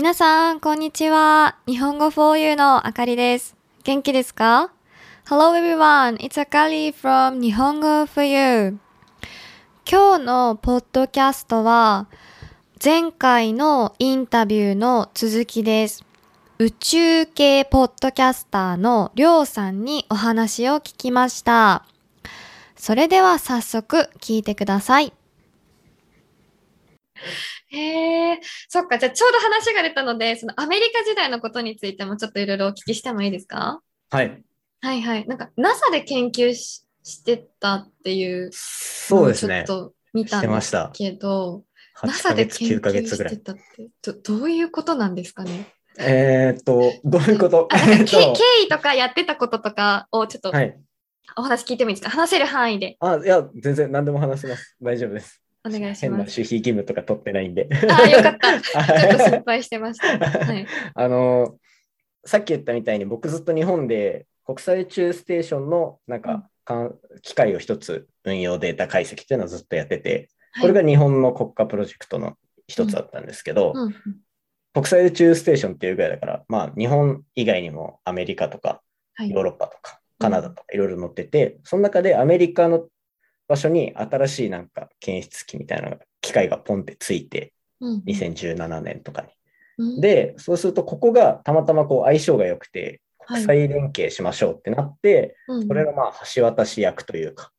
[0.00, 1.58] 皆さん、こんにちは。
[1.66, 3.54] 日本語 for you のあかりです。
[3.84, 4.72] 元気ですか
[5.26, 8.78] ?Hello everyone, it's Akari from 日本語 4U
[9.86, 12.06] 今日のポッドキャストは、
[12.82, 16.02] 前回のインタビューの続きです。
[16.58, 21.84] 宇宙系ポッドキャスターのりょうさんにお話を聞きました。
[22.74, 25.12] それでは早速聞いてください。
[27.72, 28.40] へえ、
[28.72, 28.98] そっか。
[28.98, 33.80] じゃあちょうど話が出たので、そのアメリカ時代のことについてもちょっといろいろお聞きしてもいいですか？
[34.10, 34.44] はい。
[34.80, 35.26] はいはい。
[35.26, 39.86] なんか NASA で研究ししてたっていうそうですねちょ。
[39.86, 40.76] っと見たんです。
[40.92, 41.64] けど、
[41.98, 43.06] 8 NASA で研9ヶ究。
[43.06, 45.66] してたってど、どういうことなんですかね？
[45.98, 47.66] えーっと、どういうこと？
[47.66, 48.20] 経と
[48.64, 50.78] 緯とかやってたこととかをちょっとはい。
[51.36, 52.10] お話聞いてもいいですか？
[52.10, 54.76] 話せる範囲であ、いや、全然何でも話せます。
[54.80, 55.42] 大丈夫です。
[55.64, 56.38] お願いし変なます。
[56.38, 57.68] 守秘義務とか取ってないんで。
[57.90, 58.60] ああ、よかった。
[58.62, 60.28] ちょっと心は配してました。
[60.28, 60.66] はい。
[60.94, 61.58] あの、
[62.24, 70.28] さっき言ったみたいに僕ずっと日本で国際宇宙ステーションのなんか、かん機械を一つ運用データ解析っていうのをずっとやってて、
[70.60, 72.36] これが日本の国家プロジェクトの
[72.66, 73.94] 一つだったんですけど、うんうん
[74.72, 78.82] 国際宇宙ステーションっていうぐらいだから、まあ日本以外にもアメリカとか
[79.14, 82.86] はいヨーロッパとかカナダとかいろいろ載ってて、その中でアメリカの
[83.50, 89.28] 場所に新しいなんか検出機みたいな機械がポンってついて、うん2017年とかに。
[89.78, 90.00] うん。
[90.00, 93.44] で、そうするとここがたまたまこう相性が良くて、はい。
[93.44, 95.68] 国際連携しましょうってなって、うん。
[95.68, 97.50] これのまあ橋渡し役というか、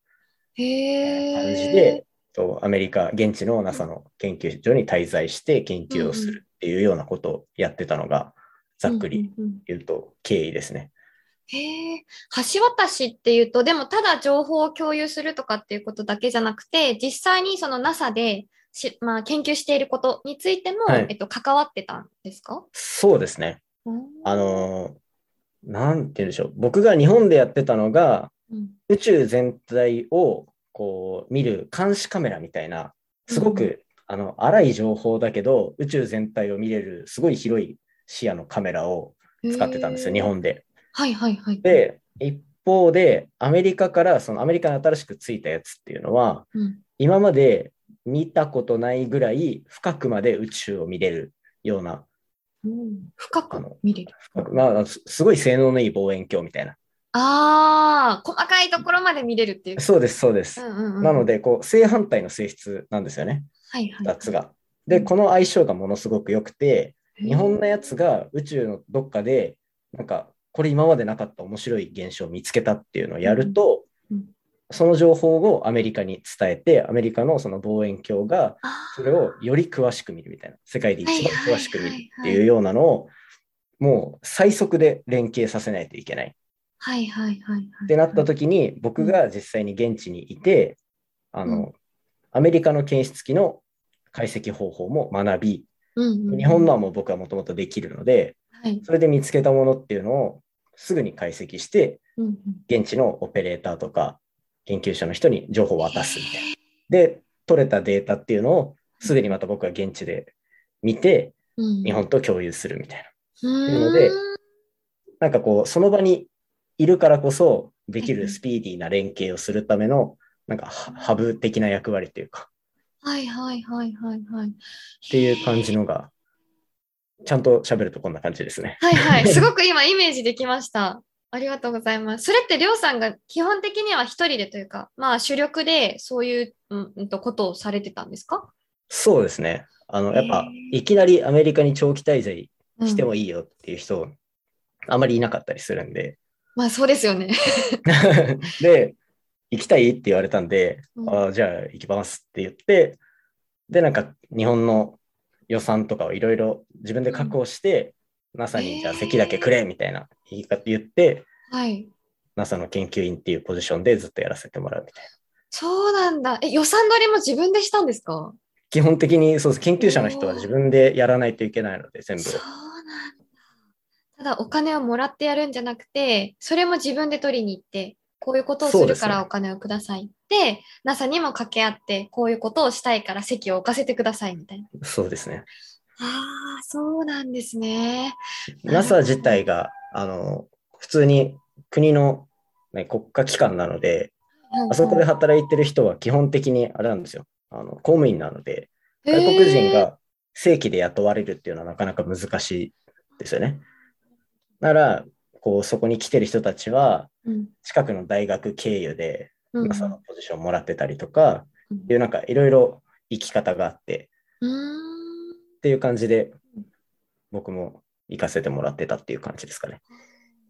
[0.53, 8.34] へ感じえで、そうアメリカ、現地の NASA の研究所に滞在して研究をするっていうようなことをやってたのが、
[8.78, 9.62] ざっくりうんうんうん。
[9.66, 10.92] 言うと経緯ですね。
[11.54, 12.06] へえ、
[12.54, 21.06] 橋渡しっていうと、でもただ情報を共有するとかっていうことだけじゃなくて、実際にその NASA でし、まあ、研究していることについても、はい。
[21.10, 22.64] えっと、関わってたんですか？
[22.72, 23.62] そうですね。
[23.86, 24.94] うんあのー
[25.64, 26.53] なんて言うんでしょう。
[26.56, 28.70] 僕が日本でやってたのが、うん。
[28.90, 32.94] 宇宙全体をこう見る監視カメラみたいな、
[33.28, 33.78] すごく、うん
[34.08, 37.78] あの荒い情報だけど、宇宙全体を見れるすごい広い
[38.08, 40.66] 視野のカメラを使ってたんですよ、日本で。
[40.94, 41.62] はいはいはい。
[41.62, 47.74] で、一方で、アメリカから、そのアメリカに新しくついたやつっていうのは、うん今まで
[48.06, 52.06] 見たことないぐらい深くまで宇宙を見れるような、
[52.63, 54.13] うん深く見れる。
[54.19, 56.75] 深くまあ、すすごい性能のいい望遠鏡みたいな。
[57.13, 59.81] ああ、細かいところまで見れるっていう。
[59.81, 60.62] そうです、そうです。
[60.62, 64.07] うんうんうんなの、で、こう、正反対の性質なんですよね、はいはい。
[64.07, 64.51] 2つが。
[64.88, 69.57] で、この相性がものすごく良くて、日本のやつが宇宙のどっかで、
[69.91, 74.25] なんか、これ今までなかった面白い現象を見つけたっていうのをやると、うんうん
[74.72, 78.57] その情報をアメリカに伝えて、アメリカのその望遠鏡が
[78.95, 83.09] それをより詳しく見るみたいな、世界で一番詳しく見るってはいうようなのを、
[83.79, 86.28] もう最速で連携させないといけない。
[86.28, 86.31] っ
[86.78, 87.88] はいはいはいはい。
[87.88, 90.78] てなった時に、僕が実際に現地にいて、
[91.31, 91.73] あの、
[92.31, 93.62] アメリカの検出機の
[94.12, 95.66] 解析方法も学び、
[96.01, 96.38] うんうんうん。
[96.38, 98.81] 日本のはもう僕はもともとできるので、はい。
[98.84, 100.41] それで見つけたものっていうのを
[100.75, 102.35] すぐに解析して、うんうん。
[102.69, 104.19] 現地のオペレーターとか
[104.66, 106.56] 研究者の人に情報を渡すみたいな。
[106.89, 110.34] で、取れたデータっていうのをすぐにまた僕は現地で
[110.81, 113.03] 見て、うん日本と共有するみたい
[113.44, 113.50] な。
[113.50, 114.12] ういうので
[115.22, 116.28] なんかこう、その場に
[116.79, 122.50] いるからこそできるスピーディーな連携をするための、なんかハハブ的な役割というか、
[123.01, 124.50] はいはいはいはいはい。
[124.50, 124.51] っ
[125.09, 126.12] ていう感じのが、
[127.25, 128.78] ちゃんと喋るとこんな感じですね。
[128.81, 129.28] はいはい。
[129.34, 131.01] すごく今イメージできました。
[131.34, 132.25] ありがとうございます。
[132.25, 138.50] それってりょうさんが基本的には一人でというか、まあ主力でそういう、うんうんとことをされてたんですか？
[138.89, 139.66] そうですね。
[139.88, 142.50] あの、やっぱいきなりアメリカに長期滞在
[142.88, 143.22] してもいい。
[143.23, 144.09] いいよっていう人、
[144.88, 146.18] あまりいなかったりするんで、
[146.56, 147.29] まあそうですよね。
[148.62, 148.95] で、
[149.51, 152.98] 行きたいって言われたんで、うんああじゃあ行きますって言って、
[153.69, 154.98] で、なんか日本の
[155.48, 157.94] 予算とかをいろいろ自分で確保して、
[158.33, 161.89] NASA にじゃあ席だけくれみたいな言い方言って、はい。
[162.38, 165.09] NASA の研究員っていうポジションでずっとやらせてもらうみたいな。
[165.50, 166.39] そうなんだ。
[166.42, 168.33] え、予算取りも自分でしたんですか？
[168.69, 172.24] 基本的にそうです研究者の人は自分でやらないといけないので、全部。
[172.24, 173.24] そうなんだ。
[174.18, 180.07] ただお金をもらってやるんじゃなくて、それも自分で取りに行って、こういうことをするからお金をください。
[180.29, 184.68] で、NASA にも掛け合って、こういうことをしたいから席を置かせてくださいみたいな。
[184.83, 185.44] そうですね。
[186.00, 186.03] あ
[186.59, 188.13] あ、そうなんですね。
[188.63, 190.45] NASA 自体が、あの、
[190.77, 191.35] 普通に
[191.71, 192.27] 国の、
[192.73, 194.13] ね、国家機関なので、
[194.69, 197.25] あそこで働いてる人は基本的にあれなんですよ。
[197.50, 198.69] あの公務員なので、
[199.03, 199.97] 外国人が
[200.33, 202.73] 正規で雇われるっていうのはなかなか難しい
[203.18, 203.59] ですよね。
[204.59, 205.06] なら、
[205.42, 214.10] こう、そこに来てる人たちは、うん近くの大学経由で、うん NASA のポジションもらってたりとか、うんいうなんかいろいろ生き方があって、
[214.40, 216.32] うーんっていう感じで、
[217.32, 219.82] 僕も行かせてもらってたっていう感じですかね。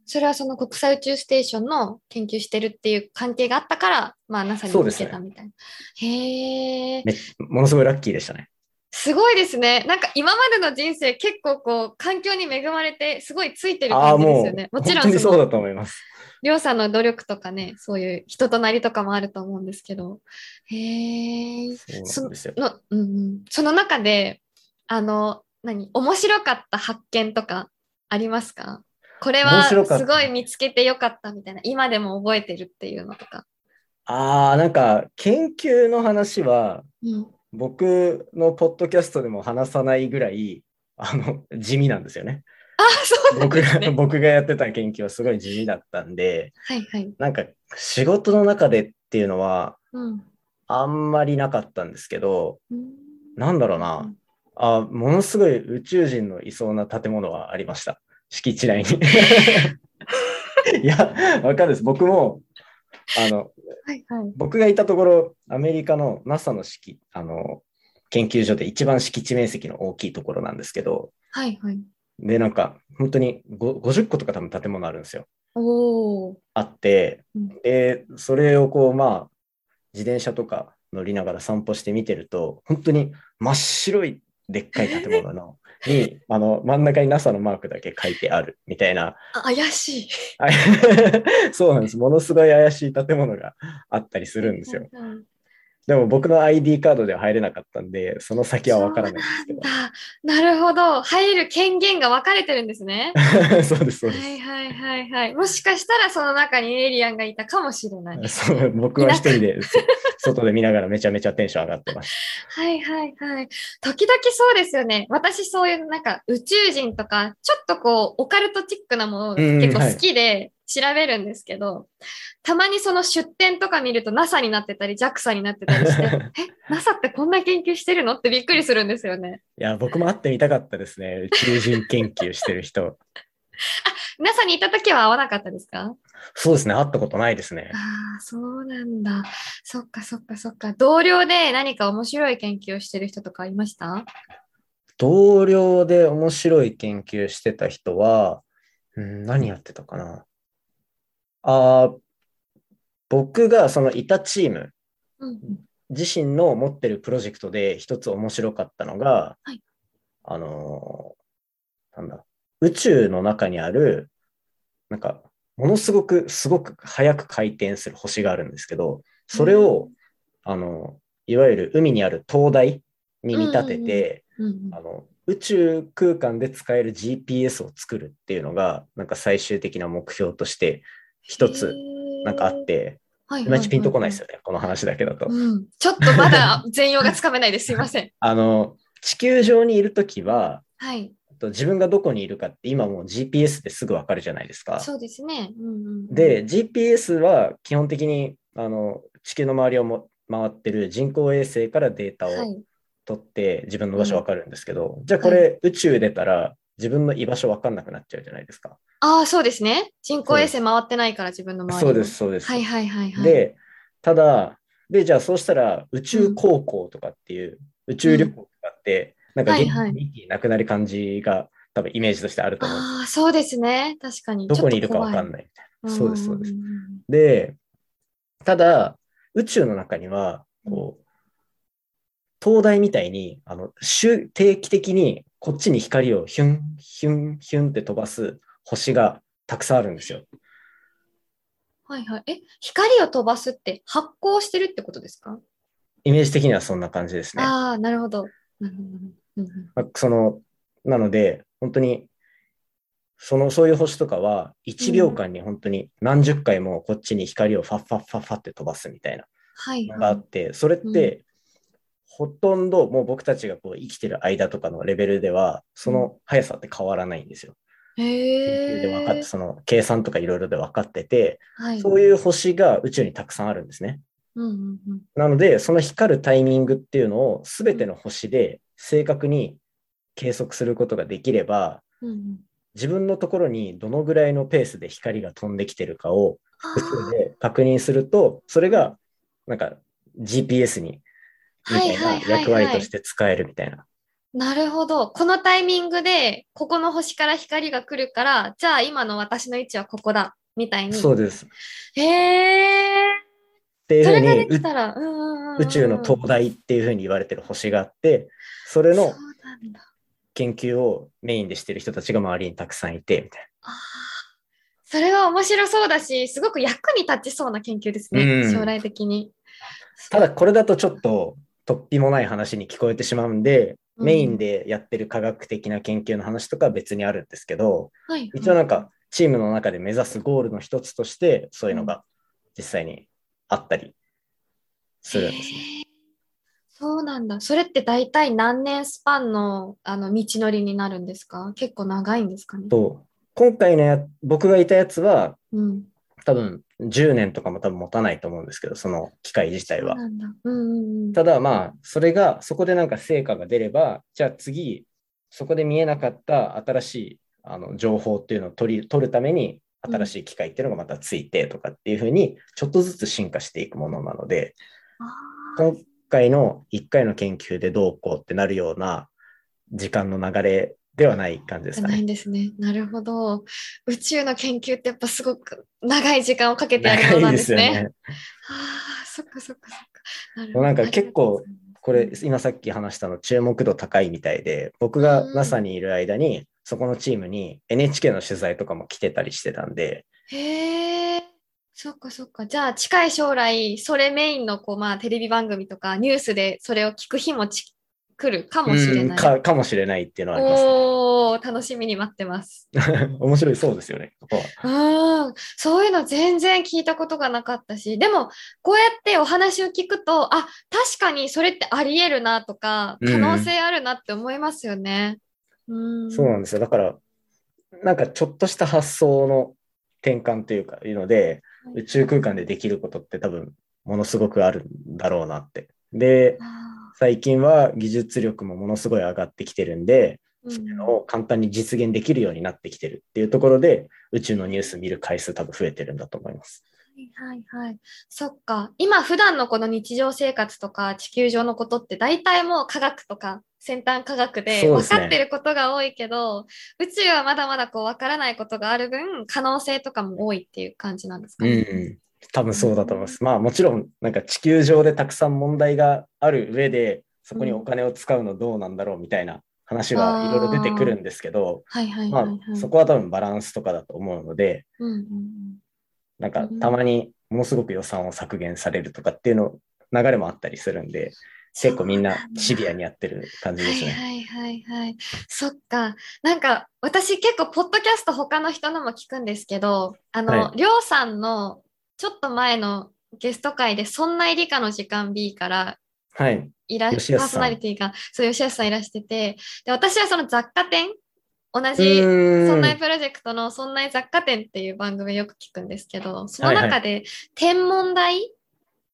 [0.06, 5.52] それはその国際宇宙ステーションの研究してるっていう関係があったから、まあ NASA に行そうですねけたみたいな。
[5.96, 7.04] へえ。
[7.06, 8.50] めものすごいラッキーでしたね。
[8.92, 9.86] すごいですね。
[9.88, 16.04] なんか今までの人生結構こう環境に恵まれてすごいついてる感じですよね。、もちろ本当にそうだと思います。
[16.44, 20.20] りょうさんの努力とかね、そういう人となりとかもあると思うんですけど。
[20.66, 21.76] へえ。
[22.04, 22.54] そうですよ。
[22.58, 24.42] の、うんうん、その中で、
[24.88, 27.70] あの、何、面白かった発見とか
[28.10, 28.82] ありますか？
[29.22, 33.46] これはすごい見つけてよかったみたいな、今でも覚えてるっていうのとか。
[34.06, 40.64] ああ、なんか研究の話は、うん、僕のポッドキャストでも話さないぐらい、
[40.98, 42.44] あの、地味なんですよね。
[42.78, 43.92] あ、そう僕が、ね。
[43.96, 47.14] 僕がやってた研究はすごい地味だったんで、はいはい。
[47.18, 47.46] なんか
[47.76, 50.24] 仕事の中でっていうのはうん。
[50.68, 53.02] あんまりなかったんですけど、うん
[53.38, 54.14] なんだろうな。
[54.56, 58.02] あ、ものすごい宇宙人のいそうな建物はありました。
[58.30, 59.00] 敷地内に。
[60.84, 61.84] いや、わかるんです。
[61.84, 62.42] 僕も、
[63.18, 63.52] あの、
[63.86, 64.34] はいはい。
[64.36, 67.62] 僕がいたところ、アメリカの NASA の敷、あの、
[68.10, 71.80] 研究所で一番敷地面積の大きいところなんですけど、はいはい。
[72.20, 75.28] で、なんか、本当にご50個とか多分建物あるんですよ。
[75.56, 76.36] おー。
[76.54, 79.32] あってうん、で、それをこう、まあ、
[79.94, 85.58] 自転車とか乗りながら散歩して見てると、本当に真っ白いでっかい建物の、
[85.88, 90.10] に、あの、真ん中に NASA のマークだけ書いてあるみたいな、あ怪しい。
[90.38, 90.48] あ
[91.54, 91.98] そうなんです。
[91.98, 93.56] ものすごい怪しい建物が
[93.90, 94.88] あったりするんですよ。
[95.88, 95.94] うん。
[95.94, 99.62] でも僕の ID カードでは入れなかったんで、その先はわからないんですけど。
[99.62, 99.92] だ
[100.24, 101.02] なるほど。
[101.02, 103.14] 入る権限が分かれてるんですね。
[103.64, 104.22] そうです、そうです。
[104.22, 105.36] はいはいはいはい。
[105.36, 108.30] もしかしたらその中にエイリアンがいたかもしれない。
[108.30, 109.80] そう僕は一人でそ
[110.34, 112.12] 外で見ながらめちゃめちゃテンション上がってまし
[112.50, 113.50] はいはいはい。
[113.82, 115.08] 時々そうですよね。
[115.10, 121.88] 私そういうなんか宇宙人とか、ちょっとこうオカルトチックなものが結構好きで調べるんですけど、
[122.44, 126.04] たまにその出展とか見ると NASA になってたり JAXA になってたりして、
[126.40, 129.42] え、NASA ってこんな研究してるのってびっくりするんですよね。
[129.60, 129.66] た。
[129.66, 131.16] いや、僕も会ってみたかったですね。
[131.26, 132.98] 宇宙人研究してる人。
[134.20, 135.96] NASA にいた時は会わなかったですか？
[136.36, 137.72] そうですね、会ったことないですね。
[137.74, 137.78] あ
[138.18, 139.24] あ、そうなんだ。
[139.64, 140.74] そっかそっかそっか。
[140.74, 144.06] 同僚で何か面白い研究をしてる人とかいました？
[144.98, 148.44] 同僚で面白い研究してた人は、
[148.96, 150.26] うん、何やってたかな？
[151.44, 151.98] あー
[153.10, 154.74] 僕がそのいたチーム。
[155.90, 159.62] 自身の持ってるプロジェクトで一つ面白かったのが、はい。
[160.24, 161.22] あのー
[161.98, 162.24] なんだ、
[162.62, 164.10] 宇宙の中にある、
[164.90, 165.22] なんか、
[165.58, 169.90] ものすごく、すごく速く回転する星があるんですけど、それを、
[170.44, 170.98] あの、
[171.28, 172.82] いわゆる海にある灯台
[173.24, 180.82] に見立てて、うんうんあの、宇宙空間で使える GPS を作るっていうのが、なんか最終的な目標として、
[181.22, 181.74] 一つ、
[182.26, 185.28] なんかあっ、て、はいいまいちピンとこないですよね、この話だけだと。
[185.30, 187.68] うん、ちょっとまだ 全容がつかめないです。
[187.68, 188.12] すいません。
[188.20, 191.14] あの、地球上にいるときは、はい。
[191.42, 194.80] と自分がどこにいるかって今もう GPS ですぐわかるじゃないですか。
[194.80, 195.52] そうですね。
[195.60, 195.72] うんう
[196.04, 202.62] ん、で、GPS は基本的にあの地球の周りをも回ってる人工衛星からデータをはい。
[203.04, 208.78] 取って自分の場所わかるんですけど、じゃあこれ、宇宙出たら自分の居場所わかんなくなっちゃうじゃないですか。
[209.00, 209.92] ああ、そうですね。
[210.02, 212.48] 人工衛星回ってないから自分の周りそうです、そうです。
[212.48, 213.56] はいはいはいはい。、で、
[214.02, 214.60] ただ、
[214.90, 219.66] で、じゃあそうしたら宇宙航行とかっていう、宇宙旅行とかって、なんか元
[220.14, 223.98] 気なくなる感じが多分イメージとしてあると思うああ、そうですね。
[224.02, 224.48] 確かに。
[224.48, 225.32] どこにいるかわかんい。
[225.32, 225.90] ないみたいな。
[225.90, 226.56] そうです、そうですん。
[226.56, 227.56] んで、
[228.44, 228.98] ただ、
[229.34, 231.06] 宇宙の中には、こう、
[232.42, 240.24] 灯台みたいに、あの、週定期的にこっちに光をヒュン、ヒュン、ヒュンって飛ばす星がたくさんあるんですよ。
[241.86, 242.24] はいはい。
[242.32, 245.40] え、光を飛ばすって発光してるってことですか、
[246.04, 247.44] イメージ的にはそんな感じですね。
[247.44, 248.28] ああ、なるほど。
[249.96, 250.42] その、
[250.84, 252.08] なので、本当に、
[253.18, 260.16] その、そういう星とかは、1秒間に本当に何十回もこっちに光をファッファッファッファって飛ばすみたいなはいのがはい。
[260.16, 261.24] あって、それって、
[262.14, 267.54] ほとんどもう僕たちがこう生きてる間とかのレベルでは、その速さって変わらないんですよ。
[267.96, 269.24] 研へ究で分かって、え。
[269.24, 271.80] その計算とかいろいろで分かってて、はい。
[271.80, 274.02] そういう星が宇宙にたくさんあるんですね。
[274.36, 275.02] うんうんうん。
[275.16, 279.58] なので、その光るタイミングっていうのを全ての星で正確に
[280.16, 282.40] 計測することができれば、うん
[282.74, 288.98] 自分のところにどのぐらいのペースで光が飛んできてるかをあ複数で確認すると、それが
[289.46, 289.74] なんか
[290.20, 291.02] GPS に
[291.70, 293.86] みたいな役割として使えるみたいな。
[294.34, 295.10] なるほど。
[295.10, 300.36] このタイミングで、ここの星から光が来るから、じゃあ今の私の位置はここだ。
[300.56, 300.94] みたいに。
[300.94, 301.46] そうです。
[301.46, 301.48] っ
[301.96, 303.22] へえ。
[303.88, 304.58] ていうふうに
[305.60, 308.30] 宇宙の灯台っていうふうに言われてる星があって、
[308.66, 309.14] それの。
[310.34, 313.72] 研究をメインでしてる人たちが周りにたくさんいて、みたいあー
[314.86, 318.24] それは面白そうだし、すごく役に立ちそうな研究ですね。
[318.24, 319.32] うん将来的に。
[320.12, 320.20] な。
[320.20, 321.38] ただこれだとちょっと
[321.74, 332.04] 突飛もない話に聞こえてしまうんで、うんメインでやってる科学的な研究の話とかは別にあるんですけど、はい、一応なんかチームの中で目指すゴールの一つとして、そういうのが
[332.58, 333.08] 実際に
[333.48, 333.94] あったり
[335.02, 335.84] するんですね。
[336.70, 337.40] そうなんだ。
[337.42, 341.52] それって大体何年スパンのあの道のりになるんですか？
[341.56, 342.70] 結構長いんですかね？
[342.70, 345.84] と、今回のや僕がいたやつはうん。
[346.26, 349.96] 多分10年とかも多分持たないと思うんですけど、その機械自体は。
[351.14, 354.86] ただまあ、それが、そこでなんか成果が出れば、じゃあ次、
[355.30, 364.56] そこで見えなかった新しいあの情報っていうのを取り取るために、新しい機械っていうのがまたついてとかっていうふうに、ちょっとずつ進化していくものなので、
[365.58, 365.76] 今
[366.10, 369.08] 回の1回の研究でどうこうってなるような
[369.72, 372.06] 時間の流れではない感じですかねないん。
[372.06, 372.52] ですね。
[372.60, 373.46] なるほど。
[373.86, 377.84] 宇宙の研究ってやっぱすごく長い時間をかけてやるもの長ないんですすでよね。
[377.84, 377.90] ね。
[378.50, 378.54] あ
[379.04, 379.86] あ、そっかそっかそっか。
[380.36, 381.44] なるほどなんか結構、
[381.82, 391.24] これ今さっき話したの注目度高いみたいで、僕がうん NASA にいる間に、そこのチームに NHK の取材とかも来てたりしてたんで、へえ、
[391.74, 392.46] そっかそっか。
[392.46, 397.74] じゃあ近い将来、それメインのこう、まあ、テレビ番組とかニュースでそれを聞く日もち
[398.22, 399.18] 来るかもしれうんない。
[399.18, 400.70] かかもしれないっていうのはあります、ね。
[400.70, 402.70] おー、楽しみに待ってます。
[403.20, 404.14] 面白いそうですよね。
[404.20, 404.38] ここ
[404.68, 408.30] はうん、そういうの全然聞いたことがなかったし、でも、
[408.62, 415.18] こうやってお話を聞くと、あ、確かにそれってあり得るなとか、うん可能性あるなって思いますよね。
[415.68, 416.12] うん。
[416.12, 416.60] そうなんですよ。
[416.60, 416.96] だから、
[417.84, 419.56] なんかちょっとした発想の
[420.02, 421.42] 転換というか、いうので、
[421.76, 425.70] 宇宙空間でできることって多分、ものすごくあるんだろうなって。
[425.92, 426.61] で、あ
[427.02, 436.64] 最近は技術力もものすごい上がってきてるんで、ーそういうのを簡単に実現できるようになってきてるっていうところで、宇宙のニュース見る回数多分増えてるんだと思います。
[436.96, 437.78] はいはいはい。
[438.08, 438.72] そっか。
[438.78, 446.46] 今普段のこの日常生活とか地球上のことって大体もう科学とか先端科学で分かってることが多いけど、
[446.78, 451.52] 宇宙はまだまだこう分からないことがある分可能性とかも多いっていう感じなんですかね。
[451.52, 451.98] うん。
[452.34, 453.24] 多分そうだと思います。
[453.24, 461.64] まあもちろん、なんか地球上でたくさん問題がある上で、そこにお金を使うのどうなんだろうみたいな話はいろいろ出てくるんですけど、
[462.56, 465.06] そこは多分バランスとかだと思うので、うん
[466.20, 469.56] なんかたまにものすごく予算を削減されるとかっていうの
[469.92, 471.12] 流れもあったりするんで、
[471.54, 473.92] 結構みんなシビアにやってる感じですね。
[473.92, 474.98] はいはいはいはい。
[475.28, 475.96] そっか。
[476.22, 481.62] なんか私結構ポッドキャスト他の人のも聞くんですけど、あの、はりょうさんの
[482.02, 482.90] ちょっと前の
[483.20, 485.78] ゲスト会でそんな理科の時間 B から
[486.14, 486.50] はい。
[486.68, 490.90] いらパーソナリティが、そう、吉安さんいらしてて、で、私はその雑貨店、
[491.54, 497.04] 同うじ、そんなプロジェクトのそんな雑貨店っていう番組をよく聞くんですけど、その中で
[497.36, 498.34] 天文台、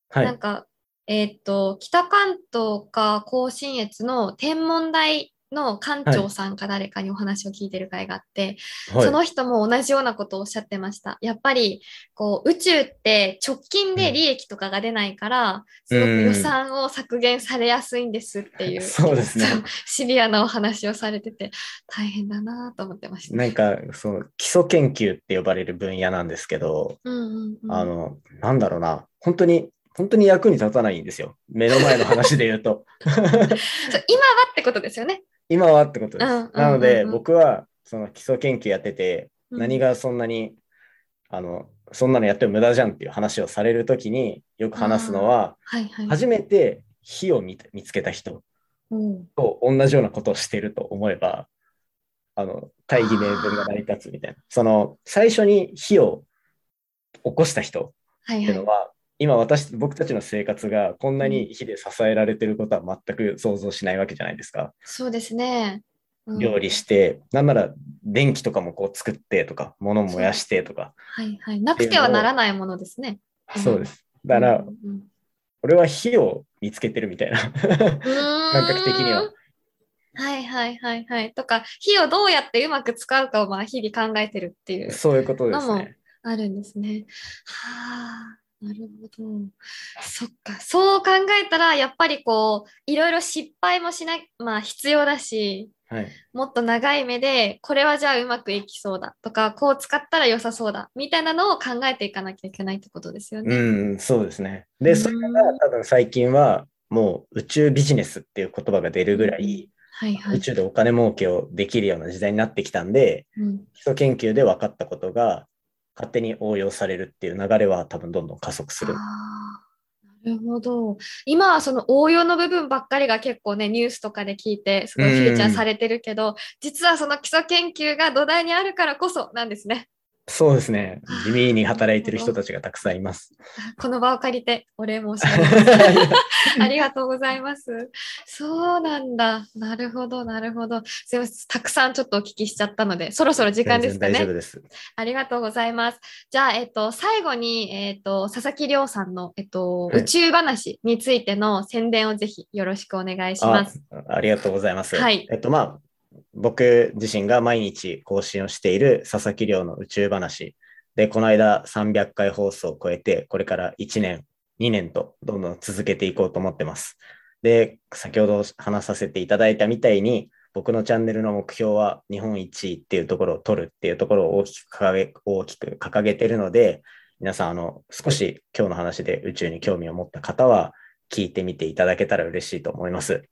[0.09, 0.25] はい。
[0.25, 0.65] なんか、
[1.07, 8.57] えーっと、北関東か甲信越の天文台の館長さんか誰かにお話を聞いてる会があって、
[8.91, 11.17] はいその人も同じようなことをおっしゃってました。
[11.21, 11.81] やっぱり、
[12.13, 19.45] こう、宇宙って直近で利益とかが出ないから、すごく予算を削減されやすいんですっていう、 そうですね
[19.85, 21.51] シビアなお話をされてて、
[21.87, 23.35] 大変だなと思ってました。
[23.35, 31.37] なんか、その基礎研究って呼ばれる分野なんですけど、うんうんうん、あの、なんだろうな、本当に、本当に役に立たないんですよ。
[31.49, 32.85] 目の前の話で言うと。
[33.05, 33.57] 今は
[34.51, 35.23] ってことですよね。
[35.49, 36.27] 今はってことです。
[36.27, 40.55] うんうんうんうんなので、僕は、その基礎研究やってて、うん何がそんなに、
[41.29, 46.07] あの、そんなのやっても無駄じゃんっていう話をされるときによく話すのは、はいはい。
[46.07, 48.43] 初めて火を見て見つけた人
[48.91, 51.47] うんと同じようなことをしてると思えば、
[52.35, 54.37] あの、大義名分が成り立つみたいな。
[54.49, 56.23] その、最初に火を
[57.23, 57.93] 起こした人
[58.25, 58.65] はいはいっていうの。
[58.65, 64.73] は、今私、僕たちの生活がこんなに火で支えられてることは全く想像しないわけじゃないですか。
[64.83, 65.81] そうですね。
[66.25, 71.61] うん料理して、なんなら電気とかもこう作ってとか、物燃やしてとか、はいはい。
[71.61, 73.19] なくてはならないものですね。
[73.55, 74.05] うんそうです。
[74.25, 75.03] だから、うんうん
[75.63, 77.39] 俺は火を見つけてるみたいな。
[77.39, 79.33] 感感覚的には。
[80.13, 81.33] はいはいはいはい。
[81.33, 85.97] とか、火をどうやってうまく使うかをまあ日々考えてるっていうそういうことですね。
[86.23, 87.05] あるんですね。
[87.45, 89.39] はあ、なるほど。
[90.01, 90.53] そっか。
[90.59, 91.11] そう考
[91.43, 96.07] えたら、やっぱりこう、いろいろ失敗もしな、まあ必要だし、はい。
[96.33, 103.55] もっと長い目で、これはじゃあうまくいきそうだとか、こう使ったら良さそうだみたいなのを考えていかなきゃいけないってことですよね。
[103.55, 103.59] う
[103.95, 104.65] ん、そうですね。
[104.81, 110.37] で、うんそれが多分最近はもう宇宙ビジネスっていう言葉が出るぐらい、はいはい。
[110.37, 115.47] 宇宙でお金儲けをできるような時代になってきたんで、うん基礎研究で分かったことが
[115.97, 118.93] 勝手に応用されるっていう流れは多分どんどん加速する。
[118.93, 119.01] な
[120.23, 120.97] るほど。
[121.25, 129.89] 今はその応用の部分ばっかりが結構ね、ニュースとかで聞いて、すごいフューチャーされてるけど、実はその基礎研究が土台にあるからこそなんですね。
[130.29, 131.01] そうですね。
[131.25, 133.33] 地味に働いてる人たちがたくさんいます。
[133.79, 136.61] この場を借りてお礼申し上げます。
[136.61, 137.89] ありがとうございます。
[138.25, 139.45] そうなんだ。
[139.55, 140.81] なるほど、なるほど。
[140.85, 141.35] すいません。
[141.47, 144.13] たくさんちょっとお聞きしちゃったので、そろそろ時間ですかね。
[144.13, 144.61] 大丈夫です。
[144.97, 145.99] ありがとうございます。
[146.29, 153.81] じゃあ、えっと、最後に、えっと、佐々木亮さんの、えっと、はい宇宙話についての宣伝をぜひよろしくお願いします。
[153.91, 154.95] あありがとうございます。
[154.95, 155.79] はいえっと、まあ、
[156.33, 160.55] 僕自身が毎日更新をしている佐々木亮の宇宙話。
[160.95, 164.25] で、この間300回放送を超えて、これから1年、
[164.59, 166.97] 2年とどんどん続けていこうと思ってます。
[167.41, 176.81] で、先ほど話させていただいたみたいに、僕のチャンネルの目標は日本一っていうところを取るっていうところを大きく掲げ大きく掲げてるので、
[177.19, 180.73] 皆さん、あの、少し今日の話で宇宙に興味を持った方は、
[181.09, 183.23] 聞いてみていただけたら嬉しいと思います。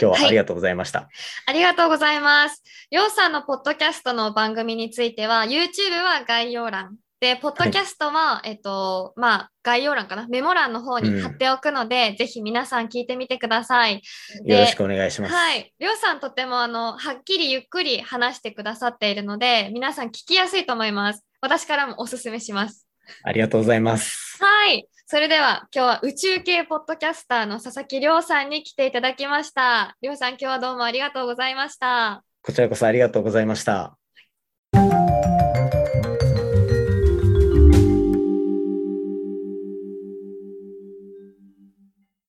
[0.00, 1.08] 今日はありがとうございました。
[1.46, 2.62] ありがとうございます。
[2.90, 6.96] りょうさんのポッドキャストの番組については、YouTube は概要欄。
[7.20, 14.02] で、ポッドキャストは、えっと、まあ、概要欄かな、メモ欄の方に貼っておくので、ぜひ皆さん聞いてみてください。
[14.44, 15.34] でよろしくお願いします。
[15.34, 15.72] はい。
[15.78, 21.24] りょうさんとても、あの、はっきりゆっくり話してくださっているので、皆さん聞きやすいと思います。
[21.40, 22.86] 私からもおすすめします。
[23.22, 24.36] ありがとうございます。
[24.42, 24.86] はい。
[25.14, 29.96] それでは今日は宇宙系ポッドキャスターの佐々木亮さんに来ていただきました。
[30.02, 32.24] 亮さん、今日はどうもありがとうございました。
[32.42, 33.96] こちらこそありがとうございました。
[34.72, 35.33] はい